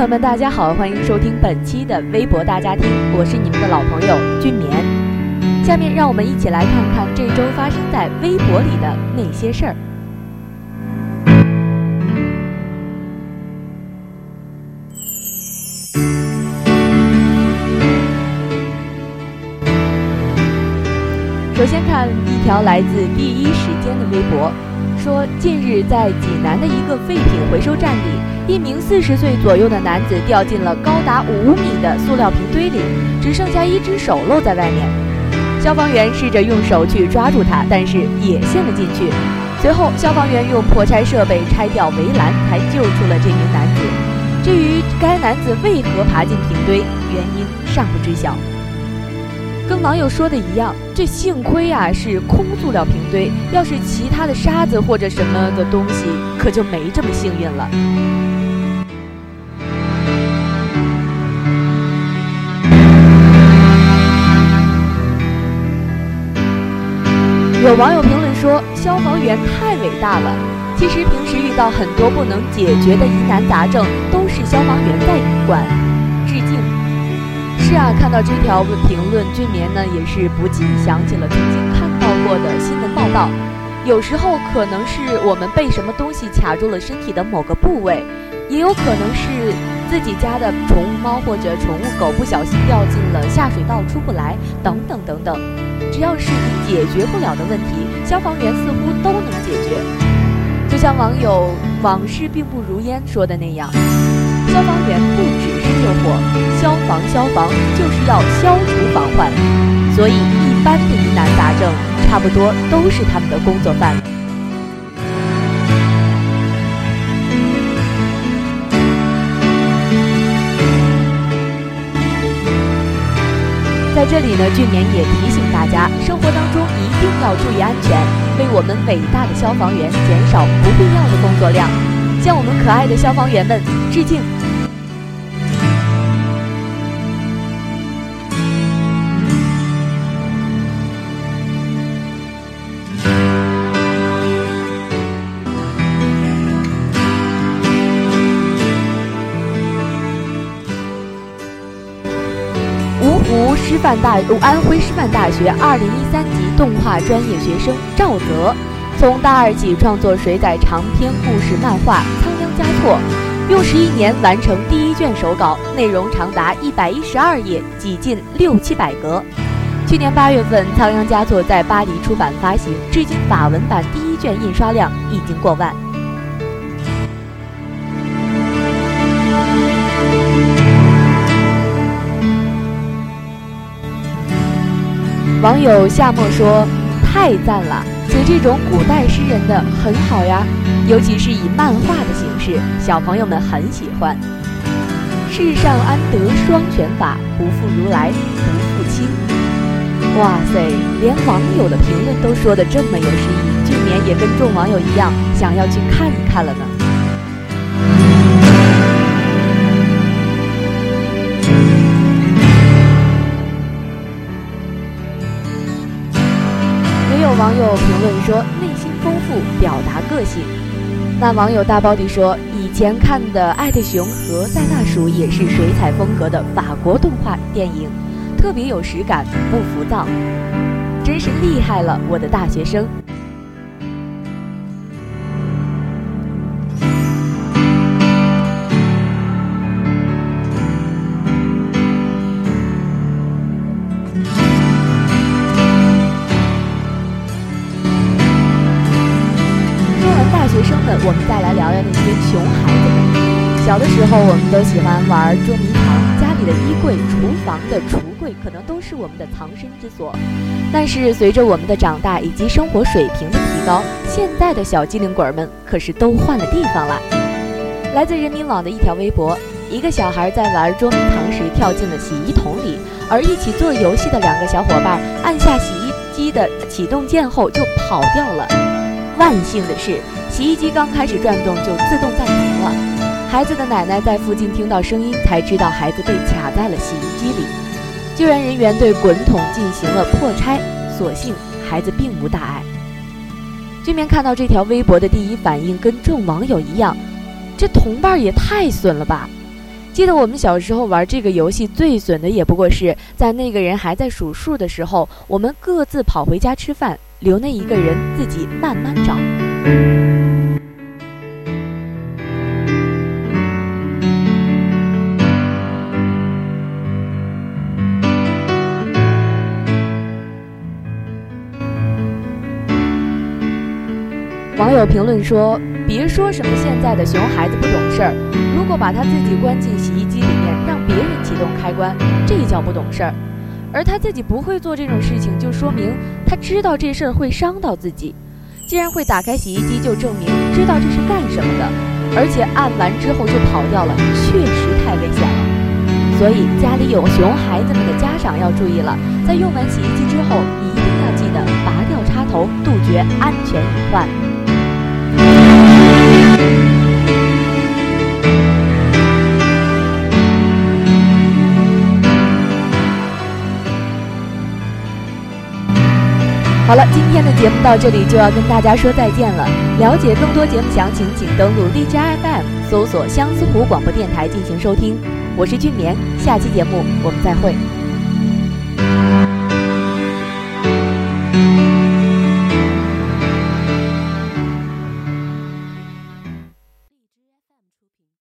[0.00, 4.82] 朋友们，大家好，欢迎收听本期的微博大家庭，我是你们的老朋友俊棉。
[5.62, 9.76] 下面让我们一起来看看这周发生在微博里的那些事儿。
[21.60, 24.50] 首先看一条来自第一时间的微博，
[24.96, 32.80] 说近日在济南的一个废品回收站里，一名四十岁左右的男子掉进了高达五米的塑料瓶堆里，
[33.20, 34.88] 只剩下一只手露在外面。
[35.60, 39.12] 消防员试着用手去抓住他，但是也陷了进去。
[39.60, 43.82] 随后，消防员用破拆设备拆掉围栏，才救出了这名男子。
[44.42, 48.34] 至于该男子为何爬进瓶堆，原因尚不知晓。
[49.70, 57.70] 跟网友说的一样，这幸亏啊是空塑料瓶堆，要是其他的沙子或者什么的东西，可就没这么幸运了。
[67.62, 70.34] 有网友评论说，消防员太伟大了。
[70.76, 75.89] 其实平时遇到很多不能解决的疑难杂症，都是消防员在管。
[77.98, 83.28] 看到这条评论，俊棉呢也是不禁想起了曾经看到过的新闻报道。
[83.86, 88.04] 有时候可能是我们被什么东西卡住了身体的某个部位，
[88.48, 89.52] 也有可能是
[89.90, 95.40] 自己家的宠物猫或者宠物狗不小心掉进了下水道出不来，等等等等。
[95.90, 99.76] 只要是你解决不了的问题，消防员似乎都能解决。
[100.68, 101.50] 就像网友
[101.82, 105.49] “往事并不如烟”说的那样，消防员不止
[106.02, 106.16] 火，
[106.60, 109.30] 消防消防就是要消除防患，
[109.94, 111.70] 所以一般的疑难杂症
[112.08, 113.94] 差不多都是他们的工作范。
[123.92, 128.00] 在这里呢，俊年也提醒大家，生活当中一定要注意安全，
[128.38, 131.68] 为我们伟大的消防员减少不必要的工作量，
[132.22, 133.60] 向我们可爱的消防员们
[133.92, 134.22] 致敬。
[153.70, 158.52] 师范大安徽师范大学二零一三级动画专业学生赵泽，
[158.98, 162.98] 从大二起创作水载长篇故事漫画《仓央嘉措》，
[163.48, 169.22] 用十一年完成第一卷手稿，内容长达一百一十二页，几近六七百格。
[169.86, 175.72] 去年八月份，《仓央嘉措》在巴黎出版发行，至今法文版第一卷印刷量已经过万。
[185.42, 186.68] 网友夏末说
[187.02, 190.44] ：“太赞了，写这种古代诗人的很好呀，
[190.86, 194.14] 尤其是以漫画的形式，小朋友们很喜欢。
[195.30, 199.08] 世上安得双全法，不负如来不负卿。”
[200.20, 200.60] 哇塞，
[201.00, 206.69] 连网友的评论都说的这么有诗意，俊棉也跟众网友一样，想要去看一看了呢。
[217.76, 220.42] 评论说内心丰富，表达个性。
[221.20, 227.90] 那网友大包弟说，以前看的《爱的熊》和《塞纳鼠》也是水彩风格的法国动画电影，
[228.38, 230.06] 特别有实感，不浮躁，
[231.04, 232.86] 真是厉害了，我的大学生。
[253.70, 260.12] 小的时候，我们都喜欢玩捉迷藏，家里的衣柜、厨房的橱柜可能都是我们的藏身之所。
[260.72, 267.00] 但是随着我们的长大以及生活水平的提高，现在的小机灵鬼们可是都换了地方了。
[267.94, 269.38] 来自人民网的一条微博：
[269.70, 272.76] 一个小孩在玩捉迷藏时跳进了洗衣桶里，
[273.08, 278.48] 而一起做游戏的两个小伙伴按下洗衣机的启动键后就跑掉了。
[279.16, 282.99] 万幸的是，洗衣机刚开始转动就自动暂停了。
[283.30, 287.46] 孩子的奶奶在附近听到声音，才知道孩子被卡在了洗衣机里。
[288.16, 290.58] 救援人员对滚筒进行了破拆，
[290.98, 291.32] 所幸
[291.64, 292.62] 孩子并无大碍。
[293.84, 296.96] 居民看到这条微博的第一反应跟众网友一样：
[297.56, 299.30] 这同伴也太损了吧！
[299.92, 306.98] 记得我们小时候玩这个游戏，最损的也不过是在那个人还在数数的时候，我们各自跑回家吃饭。
[307.20, 309.14] 留那一个人自己慢慢找。
[324.60, 325.58] 网友评论说
[325.88, 328.12] ：“别说什么现在的熊孩子不懂事儿，
[328.54, 331.96] 如果把他自己关进洗衣机里面，让别人启动开关，
[332.26, 333.14] 这叫不懂事儿。”
[333.72, 335.96] 而他自己不会做这种事情，就说明
[336.26, 338.14] 他知道这事儿会伤到自己。
[338.68, 341.64] 既然会打开洗衣机，就证明知道这是干什么的，
[342.20, 345.40] 而且按完之后就跑掉了，确实太危险了。
[346.20, 348.92] 所以家里有熊孩子们的家长要注意了，
[349.26, 354.29] 在用完洗衣机之后，一定要记得拔掉插头，杜绝安全隐患。
[366.70, 369.44] 好了，今天的节目到这里就要跟大家说再见了。
[369.80, 374.96] 了解更多节目详情，请登录荔枝 FM，搜索相思湖广播电台进行收听。
[375.36, 377.56] 我是俊棉，下期节目我们再会。